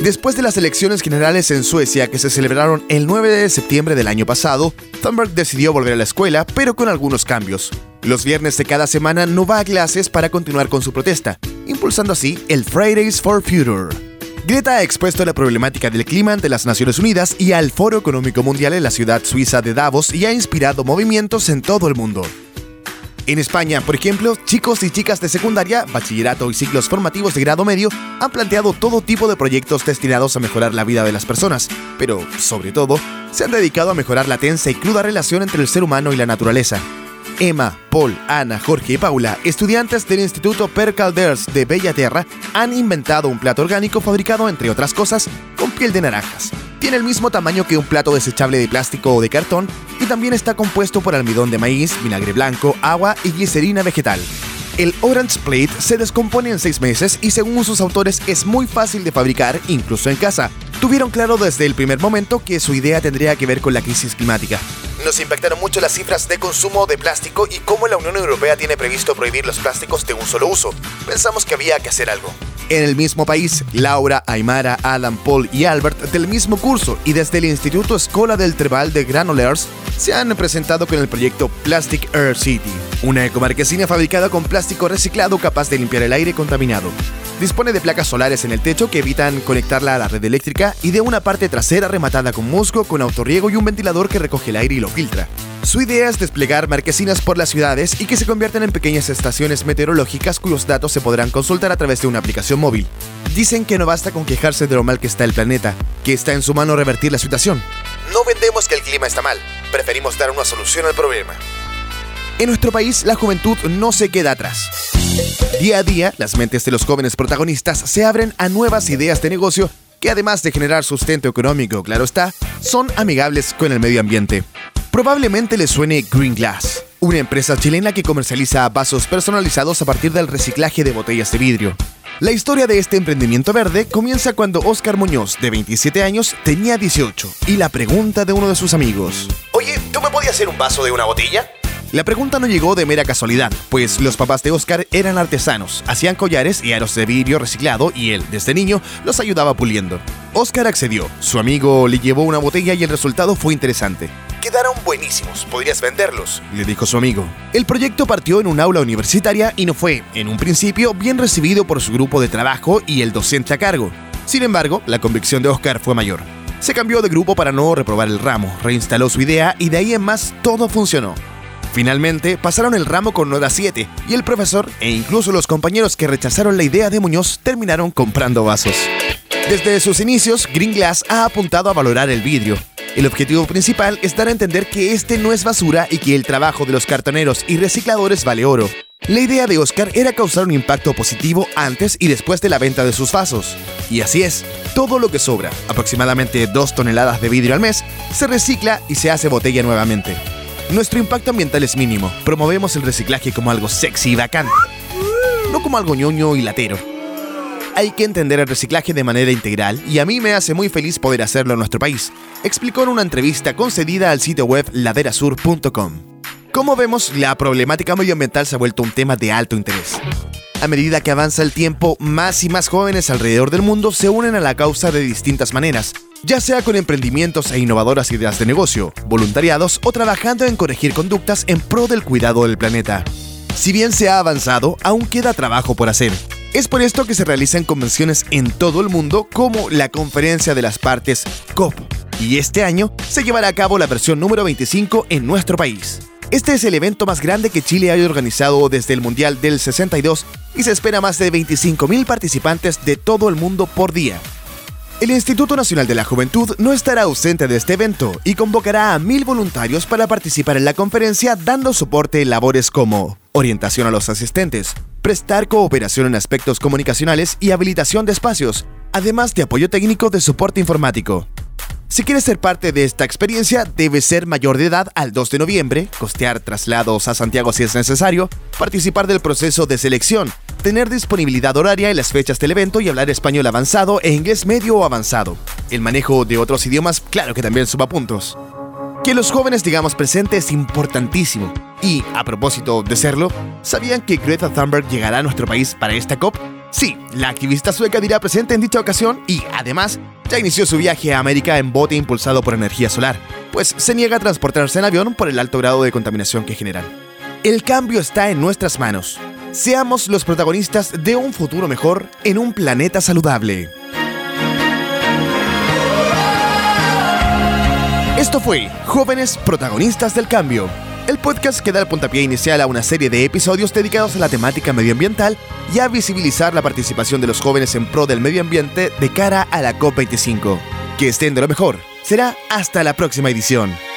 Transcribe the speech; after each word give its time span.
Después 0.00 0.34
de 0.34 0.40
las 0.40 0.56
elecciones 0.56 1.02
generales 1.02 1.50
en 1.50 1.62
Suecia 1.62 2.10
que 2.10 2.18
se 2.18 2.30
celebraron 2.30 2.82
el 2.88 3.06
9 3.06 3.28
de 3.28 3.50
septiembre 3.50 3.94
del 3.94 4.08
año 4.08 4.24
pasado, 4.24 4.72
Thunberg 5.02 5.34
decidió 5.34 5.74
volver 5.74 5.92
a 5.92 5.96
la 5.96 6.04
escuela, 6.04 6.46
pero 6.46 6.74
con 6.74 6.88
algunos 6.88 7.26
cambios. 7.26 7.70
Los 8.02 8.24
viernes 8.24 8.56
de 8.56 8.64
cada 8.64 8.86
semana 8.86 9.26
no 9.26 9.44
va 9.44 9.58
a 9.58 9.64
clases 9.64 10.08
para 10.08 10.30
continuar 10.30 10.70
con 10.70 10.80
su 10.80 10.94
protesta, 10.94 11.38
impulsando 11.66 12.14
así 12.14 12.42
el 12.48 12.64
Fridays 12.64 13.20
for 13.20 13.42
Future. 13.42 13.94
Greta 14.46 14.76
ha 14.76 14.82
expuesto 14.82 15.22
la 15.26 15.34
problemática 15.34 15.90
del 15.90 16.06
clima 16.06 16.32
ante 16.32 16.48
las 16.48 16.64
Naciones 16.64 16.98
Unidas 16.98 17.36
y 17.38 17.52
al 17.52 17.70
Foro 17.70 17.98
Económico 17.98 18.42
Mundial 18.42 18.72
en 18.72 18.84
la 18.84 18.90
ciudad 18.90 19.22
suiza 19.22 19.60
de 19.60 19.74
Davos 19.74 20.14
y 20.14 20.24
ha 20.24 20.32
inspirado 20.32 20.82
movimientos 20.82 21.50
en 21.50 21.60
todo 21.60 21.88
el 21.88 21.94
mundo. 21.94 22.22
En 23.26 23.38
España, 23.38 23.80
por 23.80 23.94
ejemplo, 23.94 24.36
chicos 24.44 24.82
y 24.82 24.90
chicas 24.90 25.20
de 25.20 25.28
secundaria, 25.28 25.84
bachillerato 25.92 26.50
y 26.50 26.54
ciclos 26.54 26.88
formativos 26.88 27.34
de 27.34 27.40
grado 27.42 27.64
medio 27.64 27.88
han 28.18 28.30
planteado 28.30 28.72
todo 28.72 29.02
tipo 29.02 29.28
de 29.28 29.36
proyectos 29.36 29.84
destinados 29.84 30.36
a 30.36 30.40
mejorar 30.40 30.74
la 30.74 30.84
vida 30.84 31.04
de 31.04 31.12
las 31.12 31.26
personas, 31.26 31.68
pero, 31.98 32.26
sobre 32.38 32.72
todo, 32.72 32.98
se 33.30 33.44
han 33.44 33.50
dedicado 33.50 33.90
a 33.90 33.94
mejorar 33.94 34.26
la 34.26 34.38
tensa 34.38 34.70
y 34.70 34.74
cruda 34.74 35.02
relación 35.02 35.42
entre 35.42 35.60
el 35.60 35.68
ser 35.68 35.84
humano 35.84 36.12
y 36.12 36.16
la 36.16 36.26
naturaleza. 36.26 36.80
Emma, 37.38 37.78
Paul, 37.90 38.18
Ana, 38.28 38.58
Jorge 38.58 38.94
y 38.94 38.98
Paula, 38.98 39.38
estudiantes 39.44 40.06
del 40.08 40.20
Instituto 40.20 40.68
Per 40.68 40.94
Calders 40.94 41.46
de 41.46 41.64
Bellaterra, 41.64 42.26
han 42.52 42.74
inventado 42.74 43.28
un 43.28 43.38
plato 43.38 43.62
orgánico 43.62 44.00
fabricado, 44.00 44.48
entre 44.48 44.70
otras 44.70 44.92
cosas, 44.92 45.28
con 45.56 45.70
piel 45.70 45.92
de 45.92 46.00
naranjas. 46.00 46.50
Tiene 46.80 46.96
el 46.96 47.04
mismo 47.04 47.30
tamaño 47.30 47.66
que 47.66 47.78
un 47.78 47.84
plato 47.84 48.14
desechable 48.14 48.58
de 48.58 48.68
plástico 48.68 49.14
o 49.14 49.20
de 49.20 49.28
cartón 49.28 49.68
también 50.10 50.34
está 50.34 50.54
compuesto 50.54 51.00
por 51.02 51.14
almidón 51.14 51.52
de 51.52 51.58
maíz, 51.58 51.94
vinagre 52.02 52.32
blanco, 52.32 52.76
agua 52.82 53.14
y 53.22 53.30
glicerina 53.30 53.84
vegetal. 53.84 54.20
El 54.76 54.92
Orange 55.02 55.38
Plate 55.38 55.70
se 55.78 55.98
descompone 55.98 56.50
en 56.50 56.58
seis 56.58 56.80
meses 56.80 57.20
y 57.22 57.30
según 57.30 57.64
sus 57.64 57.80
autores 57.80 58.20
es 58.26 58.44
muy 58.44 58.66
fácil 58.66 59.04
de 59.04 59.12
fabricar 59.12 59.60
incluso 59.68 60.10
en 60.10 60.16
casa. 60.16 60.50
Tuvieron 60.80 61.10
claro 61.10 61.36
desde 61.36 61.64
el 61.64 61.76
primer 61.76 62.00
momento 62.00 62.42
que 62.44 62.58
su 62.58 62.74
idea 62.74 63.00
tendría 63.00 63.36
que 63.36 63.46
ver 63.46 63.60
con 63.60 63.72
la 63.72 63.82
crisis 63.82 64.16
climática. 64.16 64.58
Nos 65.04 65.20
impactaron 65.20 65.60
mucho 65.60 65.80
las 65.80 65.92
cifras 65.92 66.26
de 66.26 66.38
consumo 66.38 66.86
de 66.86 66.98
plástico 66.98 67.46
y 67.48 67.60
cómo 67.60 67.86
la 67.86 67.96
Unión 67.96 68.16
Europea 68.16 68.56
tiene 68.56 68.76
previsto 68.76 69.14
prohibir 69.14 69.46
los 69.46 69.60
plásticos 69.60 70.04
de 70.08 70.14
un 70.14 70.26
solo 70.26 70.48
uso. 70.48 70.74
Pensamos 71.06 71.44
que 71.44 71.54
había 71.54 71.78
que 71.78 71.88
hacer 71.88 72.10
algo. 72.10 72.34
En 72.70 72.84
el 72.84 72.94
mismo 72.94 73.26
país, 73.26 73.64
Laura, 73.72 74.22
Aymara, 74.28 74.78
Adam, 74.84 75.16
Paul 75.16 75.50
y 75.52 75.64
Albert 75.64 76.12
del 76.12 76.28
mismo 76.28 76.56
curso 76.56 76.96
y 77.04 77.12
desde 77.12 77.38
el 77.38 77.46
Instituto 77.46 77.96
Escola 77.96 78.36
del 78.36 78.54
Trebal 78.54 78.92
de 78.92 79.02
Granolers 79.02 79.66
se 79.98 80.14
han 80.14 80.36
presentado 80.36 80.86
con 80.86 81.00
el 81.00 81.08
proyecto 81.08 81.48
Plastic 81.64 82.14
Air 82.14 82.36
City, 82.36 82.70
una 83.02 83.26
ecomarquesina 83.26 83.88
fabricada 83.88 84.28
con 84.28 84.44
plástico 84.44 84.86
reciclado 84.86 85.36
capaz 85.38 85.68
de 85.68 85.78
limpiar 85.78 86.04
el 86.04 86.12
aire 86.12 86.32
contaminado. 86.32 86.92
Dispone 87.40 87.72
de 87.72 87.80
placas 87.80 88.06
solares 88.06 88.44
en 88.44 88.52
el 88.52 88.60
techo 88.60 88.88
que 88.88 89.00
evitan 89.00 89.40
conectarla 89.40 89.96
a 89.96 89.98
la 89.98 90.06
red 90.06 90.24
eléctrica 90.24 90.76
y 90.80 90.92
de 90.92 91.00
una 91.00 91.20
parte 91.20 91.48
trasera 91.48 91.88
rematada 91.88 92.32
con 92.32 92.48
musgo, 92.48 92.84
con 92.84 93.02
autorriego 93.02 93.50
y 93.50 93.56
un 93.56 93.64
ventilador 93.64 94.08
que 94.08 94.20
recoge 94.20 94.50
el 94.50 94.56
aire 94.56 94.76
y 94.76 94.80
lo 94.80 94.88
filtra. 94.88 95.26
Su 95.62 95.82
idea 95.82 96.08
es 96.08 96.18
desplegar 96.18 96.68
marquesinas 96.68 97.20
por 97.20 97.36
las 97.36 97.50
ciudades 97.50 98.00
y 98.00 98.06
que 98.06 98.16
se 98.16 98.26
conviertan 98.26 98.62
en 98.62 98.72
pequeñas 98.72 99.10
estaciones 99.10 99.66
meteorológicas 99.66 100.40
cuyos 100.40 100.66
datos 100.66 100.90
se 100.90 101.00
podrán 101.00 101.30
consultar 101.30 101.70
a 101.70 101.76
través 101.76 102.00
de 102.00 102.08
una 102.08 102.18
aplicación 102.18 102.58
móvil. 102.58 102.86
Dicen 103.34 103.64
que 103.64 103.78
no 103.78 103.86
basta 103.86 104.10
con 104.10 104.24
quejarse 104.24 104.66
de 104.66 104.74
lo 104.74 104.82
mal 104.82 104.98
que 104.98 105.06
está 105.06 105.24
el 105.24 105.34
planeta, 105.34 105.74
que 106.02 106.14
está 106.14 106.32
en 106.32 106.42
su 106.42 106.54
mano 106.54 106.76
revertir 106.76 107.12
la 107.12 107.18
situación. 107.18 107.62
No 108.12 108.24
vendemos 108.24 108.68
que 108.68 108.74
el 108.74 108.82
clima 108.82 109.06
está 109.06 109.22
mal, 109.22 109.38
preferimos 109.70 110.18
dar 110.18 110.30
una 110.30 110.44
solución 110.44 110.86
al 110.86 110.94
problema. 110.94 111.34
En 112.38 112.46
nuestro 112.46 112.72
país, 112.72 113.04
la 113.04 113.14
juventud 113.14 113.58
no 113.68 113.92
se 113.92 114.08
queda 114.08 114.32
atrás. 114.32 114.70
Día 115.60 115.78
a 115.78 115.82
día, 115.82 116.14
las 116.16 116.38
mentes 116.38 116.64
de 116.64 116.70
los 116.70 116.86
jóvenes 116.86 117.16
protagonistas 117.16 117.78
se 117.78 118.04
abren 118.04 118.32
a 118.38 118.48
nuevas 118.48 118.88
ideas 118.88 119.20
de 119.20 119.28
negocio 119.28 119.70
que 120.00 120.10
además 120.10 120.42
de 120.42 120.50
generar 120.50 120.82
sustento 120.82 121.28
económico, 121.28 121.82
claro 121.82 122.04
está, 122.04 122.32
son 122.60 122.88
amigables 122.96 123.54
con 123.54 123.70
el 123.70 123.80
medio 123.80 124.00
ambiente. 124.00 124.42
Probablemente 124.90 125.56
les 125.56 125.70
suene 125.70 126.04
Green 126.10 126.34
Glass. 126.34 126.84
una 127.02 127.18
empresa 127.18 127.56
chilena 127.56 127.92
que 127.92 128.02
comercializa 128.02 128.68
vasos 128.68 129.06
personalizados 129.06 129.80
a 129.80 129.86
partir 129.86 130.12
del 130.12 130.26
reciclaje 130.26 130.84
de 130.84 130.92
botellas 130.92 131.32
de 131.32 131.38
vidrio. 131.38 131.76
La 132.18 132.30
historia 132.30 132.66
de 132.66 132.78
este 132.78 132.98
emprendimiento 132.98 133.54
verde 133.54 133.86
comienza 133.86 134.34
cuando 134.34 134.60
Oscar 134.60 134.98
Muñoz, 134.98 135.38
de 135.40 135.48
27 135.48 136.02
años, 136.02 136.34
tenía 136.44 136.76
18, 136.76 137.32
y 137.46 137.56
la 137.56 137.70
pregunta 137.70 138.26
de 138.26 138.34
uno 138.34 138.50
de 138.50 138.54
sus 138.54 138.74
amigos. 138.74 139.28
Oye, 139.52 139.78
¿tú 139.90 140.02
me 140.02 140.10
podías 140.10 140.32
hacer 140.32 140.50
un 140.50 140.58
vaso 140.58 140.84
de 140.84 140.90
una 140.90 141.06
botella? 141.06 141.50
La 141.92 142.04
pregunta 142.04 142.38
no 142.38 142.46
llegó 142.46 142.76
de 142.76 142.86
mera 142.86 143.04
casualidad, 143.04 143.50
pues 143.68 143.98
los 143.98 144.16
papás 144.16 144.44
de 144.44 144.52
Oscar 144.52 144.86
eran 144.92 145.18
artesanos, 145.18 145.82
hacían 145.88 146.14
collares 146.14 146.62
y 146.62 146.72
aros 146.72 146.94
de 146.94 147.04
vidrio 147.04 147.40
reciclado 147.40 147.90
y 147.92 148.12
él, 148.12 148.24
desde 148.30 148.54
niño, 148.54 148.80
los 149.04 149.18
ayudaba 149.18 149.54
puliendo. 149.54 149.98
Oscar 150.32 150.68
accedió, 150.68 151.08
su 151.18 151.40
amigo 151.40 151.88
le 151.88 151.98
llevó 151.98 152.22
una 152.22 152.38
botella 152.38 152.74
y 152.74 152.84
el 152.84 152.90
resultado 152.90 153.34
fue 153.34 153.54
interesante. 153.54 154.08
Quedaron 154.40 154.74
buenísimos, 154.84 155.44
podrías 155.46 155.80
venderlos, 155.80 156.44
le 156.54 156.64
dijo 156.64 156.86
su 156.86 156.96
amigo. 156.96 157.24
El 157.52 157.64
proyecto 157.64 158.06
partió 158.06 158.40
en 158.40 158.46
un 158.46 158.60
aula 158.60 158.80
universitaria 158.80 159.52
y 159.56 159.66
no 159.66 159.74
fue, 159.74 160.04
en 160.14 160.28
un 160.28 160.36
principio, 160.36 160.94
bien 160.94 161.18
recibido 161.18 161.64
por 161.64 161.80
su 161.80 161.92
grupo 161.92 162.20
de 162.20 162.28
trabajo 162.28 162.80
y 162.86 163.02
el 163.02 163.10
docente 163.10 163.52
a 163.52 163.58
cargo. 163.58 163.90
Sin 164.26 164.44
embargo, 164.44 164.80
la 164.86 165.00
convicción 165.00 165.42
de 165.42 165.48
Oscar 165.48 165.80
fue 165.80 165.96
mayor. 165.96 166.20
Se 166.60 166.72
cambió 166.72 167.02
de 167.02 167.08
grupo 167.08 167.34
para 167.34 167.50
no 167.50 167.74
reprobar 167.74 168.06
el 168.06 168.20
ramo, 168.20 168.56
reinstaló 168.62 169.08
su 169.08 169.20
idea 169.20 169.56
y 169.58 169.70
de 169.70 169.78
ahí 169.78 169.92
en 169.92 170.02
más 170.02 170.32
todo 170.42 170.68
funcionó. 170.68 171.16
Finalmente, 171.72 172.36
pasaron 172.36 172.74
el 172.74 172.84
ramo 172.84 173.12
con 173.12 173.30
nota 173.30 173.48
7 173.48 173.88
y 174.08 174.14
el 174.14 174.24
profesor 174.24 174.68
e 174.80 174.90
incluso 174.90 175.30
los 175.32 175.46
compañeros 175.46 175.96
que 175.96 176.08
rechazaron 176.08 176.56
la 176.56 176.64
idea 176.64 176.90
de 176.90 177.00
Muñoz 177.00 177.38
terminaron 177.42 177.90
comprando 177.90 178.44
vasos. 178.44 178.74
Desde 179.48 179.80
sus 179.80 180.00
inicios, 180.00 180.48
Green 180.52 180.72
Glass 180.72 181.04
ha 181.08 181.24
apuntado 181.24 181.70
a 181.70 181.72
valorar 181.72 182.10
el 182.10 182.22
vidrio. 182.22 182.56
El 182.96 183.06
objetivo 183.06 183.46
principal 183.46 183.98
es 184.02 184.16
dar 184.16 184.26
a 184.28 184.32
entender 184.32 184.68
que 184.68 184.92
este 184.92 185.16
no 185.16 185.32
es 185.32 185.44
basura 185.44 185.86
y 185.90 185.98
que 185.98 186.16
el 186.16 186.24
trabajo 186.24 186.66
de 186.66 186.72
los 186.72 186.86
cartoneros 186.86 187.44
y 187.46 187.56
recicladores 187.56 188.24
vale 188.24 188.44
oro. 188.44 188.68
La 189.06 189.20
idea 189.20 189.46
de 189.46 189.58
Oscar 189.58 189.90
era 189.94 190.12
causar 190.12 190.44
un 190.44 190.50
impacto 190.50 190.92
positivo 190.92 191.46
antes 191.54 191.96
y 192.00 192.08
después 192.08 192.40
de 192.40 192.48
la 192.48 192.58
venta 192.58 192.84
de 192.84 192.92
sus 192.92 193.12
vasos. 193.12 193.56
Y 193.90 194.02
así 194.02 194.22
es, 194.22 194.44
todo 194.74 194.98
lo 194.98 195.10
que 195.10 195.18
sobra, 195.18 195.50
aproximadamente 195.68 196.46
2 196.48 196.74
toneladas 196.74 197.20
de 197.20 197.28
vidrio 197.28 197.54
al 197.54 197.60
mes, 197.60 197.84
se 198.12 198.26
recicla 198.26 198.80
y 198.88 198.96
se 198.96 199.10
hace 199.10 199.28
botella 199.28 199.62
nuevamente. 199.62 200.16
Nuestro 200.72 201.00
impacto 201.00 201.30
ambiental 201.30 201.64
es 201.64 201.76
mínimo. 201.76 202.12
Promovemos 202.24 202.76
el 202.76 202.82
reciclaje 202.82 203.32
como 203.32 203.50
algo 203.50 203.68
sexy 203.68 204.10
y 204.10 204.14
bacán, 204.14 204.46
no 205.52 205.62
como 205.62 205.76
algo 205.76 205.96
ñoño 205.96 206.36
y 206.36 206.42
latero. 206.42 206.78
Hay 207.74 207.90
que 207.90 208.04
entender 208.04 208.38
el 208.38 208.46
reciclaje 208.46 208.94
de 208.94 209.02
manera 209.02 209.32
integral 209.32 209.82
y 209.88 209.98
a 209.98 210.06
mí 210.06 210.20
me 210.20 210.32
hace 210.32 210.54
muy 210.54 210.68
feliz 210.68 210.98
poder 210.98 211.22
hacerlo 211.22 211.54
en 211.54 211.58
nuestro 211.58 211.80
país, 211.80 212.12
explicó 212.44 212.84
en 212.84 212.90
una 212.90 213.02
entrevista 213.02 213.56
concedida 213.56 214.12
al 214.12 214.20
sitio 214.20 214.44
web 214.44 214.68
laderasur.com. 214.72 215.92
Como 216.52 216.76
vemos, 216.76 217.16
la 217.16 217.36
problemática 217.36 217.96
medioambiental 217.96 218.46
se 218.46 218.54
ha 218.54 218.58
vuelto 218.58 218.82
un 218.82 218.92
tema 218.92 219.16
de 219.16 219.32
alto 219.32 219.56
interés. 219.56 220.00
A 220.62 220.68
medida 220.68 221.00
que 221.00 221.10
avanza 221.10 221.42
el 221.42 221.52
tiempo, 221.52 221.96
más 222.00 222.44
y 222.44 222.50
más 222.50 222.68
jóvenes 222.68 223.08
alrededor 223.08 223.50
del 223.50 223.62
mundo 223.62 223.92
se 223.92 224.10
unen 224.10 224.34
a 224.34 224.40
la 224.40 224.54
causa 224.54 224.92
de 224.92 225.00
distintas 225.00 225.54
maneras, 225.54 225.94
ya 226.22 226.38
sea 226.38 226.60
con 226.60 226.76
emprendimientos 226.76 227.50
e 227.50 227.58
innovadoras 227.58 228.12
ideas 228.12 228.38
de 228.38 228.44
negocio, 228.44 228.92
voluntariados 229.06 229.80
o 229.82 229.90
trabajando 229.90 230.44
en 230.44 230.56
corregir 230.56 230.92
conductas 230.92 231.44
en 231.46 231.60
pro 231.60 231.86
del 231.86 232.04
cuidado 232.04 232.42
del 232.42 232.58
planeta. 232.58 233.04
Si 233.54 233.72
bien 233.72 233.90
se 233.90 234.10
ha 234.10 234.18
avanzado, 234.18 234.76
aún 234.82 235.06
queda 235.06 235.32
trabajo 235.32 235.74
por 235.74 235.88
hacer. 235.88 236.12
Es 236.52 236.68
por 236.68 236.82
esto 236.82 237.06
que 237.06 237.14
se 237.14 237.24
realizan 237.24 237.64
convenciones 237.64 238.26
en 238.30 238.50
todo 238.50 238.82
el 238.82 238.90
mundo 238.90 239.28
como 239.32 239.70
la 239.70 239.88
Conferencia 239.88 240.54
de 240.54 240.60
las 240.60 240.78
Partes 240.78 241.24
COP, 241.54 241.72
y 242.20 242.36
este 242.36 242.64
año 242.64 242.92
se 243.08 243.24
llevará 243.24 243.48
a 243.48 243.54
cabo 243.54 243.78
la 243.78 243.86
versión 243.86 244.20
número 244.20 244.44
25 244.44 245.06
en 245.08 245.26
nuestro 245.26 245.56
país. 245.56 246.00
Este 246.30 246.52
es 246.52 246.62
el 246.64 246.74
evento 246.74 247.06
más 247.06 247.20
grande 247.20 247.50
que 247.50 247.62
Chile 247.62 247.90
haya 247.90 248.04
organizado 248.04 248.68
desde 248.68 248.94
el 248.94 249.00
Mundial 249.00 249.40
del 249.40 249.58
62 249.58 250.26
y 250.54 250.62
se 250.62 250.72
espera 250.72 251.00
más 251.00 251.18
de 251.18 251.32
25.000 251.32 252.04
participantes 252.04 252.84
de 252.84 252.96
todo 252.96 253.28
el 253.28 253.36
mundo 253.36 253.66
por 253.66 253.92
día. 253.92 254.20
El 255.00 255.10
Instituto 255.10 255.56
Nacional 255.56 255.86
de 255.86 255.94
la 255.94 256.04
Juventud 256.04 256.54
no 256.58 256.74
estará 256.74 257.02
ausente 257.02 257.48
de 257.48 257.56
este 257.56 257.72
evento 257.72 258.12
y 258.22 258.34
convocará 258.34 258.92
a 258.92 258.98
mil 258.98 259.24
voluntarios 259.24 259.86
para 259.86 260.06
participar 260.06 260.58
en 260.58 260.66
la 260.66 260.74
conferencia 260.74 261.36
dando 261.36 261.72
soporte 261.72 262.20
en 262.20 262.28
labores 262.28 262.70
como 262.70 263.16
orientación 263.32 263.86
a 263.86 263.90
los 263.90 264.10
asistentes, 264.10 264.74
prestar 265.00 265.48
cooperación 265.48 266.06
en 266.06 266.16
aspectos 266.16 266.60
comunicacionales 266.60 267.38
y 267.40 267.52
habilitación 267.52 268.04
de 268.04 268.12
espacios, 268.12 268.66
además 268.92 269.32
de 269.34 269.44
apoyo 269.44 269.70
técnico 269.70 270.10
de 270.10 270.20
soporte 270.20 270.60
informático. 270.60 271.26
Si 271.90 272.04
quieres 272.04 272.22
ser 272.22 272.38
parte 272.38 272.70
de 272.70 272.84
esta 272.84 273.04
experiencia, 273.04 273.64
debes 273.64 274.04
ser 274.04 274.24
mayor 274.24 274.58
de 274.58 274.66
edad 274.66 274.92
al 274.94 275.10
2 275.10 275.28
de 275.28 275.38
noviembre, 275.40 275.88
costear 275.98 276.38
traslados 276.38 277.08
a 277.08 277.14
Santiago 277.14 277.52
si 277.52 277.64
es 277.64 277.74
necesario, 277.74 278.30
participar 278.60 279.08
del 279.08 279.18
proceso 279.18 279.66
de 279.66 279.76
selección, 279.76 280.32
tener 280.62 280.88
disponibilidad 280.88 281.56
horaria 281.56 281.90
en 281.90 281.96
las 281.96 282.12
fechas 282.12 282.38
del 282.38 282.52
evento 282.52 282.80
y 282.80 282.88
hablar 282.88 283.10
español 283.10 283.44
avanzado 283.48 284.00
e 284.02 284.12
inglés 284.12 284.46
medio 284.46 284.76
o 284.76 284.84
avanzado. 284.84 285.36
El 285.68 285.80
manejo 285.80 286.24
de 286.24 286.38
otros 286.38 286.64
idiomas, 286.64 287.00
claro 287.00 287.34
que 287.34 287.42
también 287.42 287.66
suma 287.66 287.88
puntos. 287.88 288.38
Que 289.02 289.12
los 289.12 289.32
jóvenes 289.32 289.64
digamos 289.64 289.96
presente 289.96 290.36
es 290.36 290.52
importantísimo. 290.52 291.52
Y, 291.82 292.04
a 292.14 292.22
propósito 292.22 292.84
de 292.84 292.94
serlo, 292.94 293.32
¿sabían 293.62 294.02
que 294.02 294.18
Greta 294.18 294.48
Thunberg 294.48 294.88
llegará 294.88 295.18
a 295.18 295.22
nuestro 295.24 295.44
país 295.44 295.76
para 295.80 295.94
esta 295.94 296.20
COP? 296.20 296.36
Sí, 296.70 296.96
la 297.12 297.28
activista 297.28 297.72
sueca 297.72 298.00
dirá 298.00 298.20
presente 298.20 298.54
en 298.54 298.60
dicha 298.60 298.80
ocasión 298.80 299.20
y, 299.26 299.42
además, 299.52 299.98
ya 300.28 300.38
inició 300.38 300.66
su 300.66 300.78
viaje 300.78 301.12
a 301.12 301.18
América 301.18 301.58
en 301.58 301.72
bote 301.72 301.96
impulsado 301.96 302.42
por 302.42 302.54
energía 302.54 302.88
solar, 302.88 303.18
pues 303.52 303.74
se 303.76 303.94
niega 303.94 304.16
a 304.16 304.20
transportarse 304.20 304.78
en 304.78 304.84
avión 304.84 305.14
por 305.14 305.28
el 305.28 305.38
alto 305.38 305.58
grado 305.58 305.82
de 305.82 305.90
contaminación 305.90 306.44
que 306.44 306.54
generan. 306.54 306.84
El 307.42 307.62
cambio 307.64 308.00
está 308.00 308.30
en 308.30 308.40
nuestras 308.40 308.78
manos. 308.78 309.18
Seamos 309.50 310.08
los 310.08 310.24
protagonistas 310.24 310.92
de 311.02 311.16
un 311.16 311.32
futuro 311.32 311.66
mejor 311.66 312.08
en 312.22 312.38
un 312.38 312.52
planeta 312.52 313.00
saludable. 313.00 313.68
Esto 318.16 318.38
fue 318.38 318.70
Jóvenes 318.86 319.38
Protagonistas 319.38 320.14
del 320.14 320.28
Cambio 320.28 320.68
el 321.10 321.18
podcast 321.18 321.60
que 321.60 321.72
da 321.72 321.80
el 321.80 321.88
puntapié 321.88 322.22
inicial 322.22 322.60
a 322.60 322.68
una 322.68 322.84
serie 322.84 323.10
de 323.10 323.24
episodios 323.24 323.74
dedicados 323.74 324.14
a 324.14 324.20
la 324.20 324.28
temática 324.28 324.72
medioambiental 324.72 325.36
y 325.74 325.80
a 325.80 325.88
visibilizar 325.88 326.54
la 326.54 326.62
participación 326.62 327.20
de 327.20 327.26
los 327.26 327.40
jóvenes 327.40 327.74
en 327.74 327.84
pro 327.84 328.06
del 328.06 328.20
medio 328.20 328.40
ambiente 328.40 328.90
de 329.00 329.12
cara 329.12 329.42
a 329.50 329.60
la 329.60 329.76
COP25. 329.76 330.58
Que 330.98 331.08
estén 331.08 331.34
de 331.34 331.40
lo 331.40 331.48
mejor. 331.48 331.78
Será 332.04 332.36
hasta 332.48 332.84
la 332.84 332.94
próxima 332.94 333.28
edición. 333.28 333.89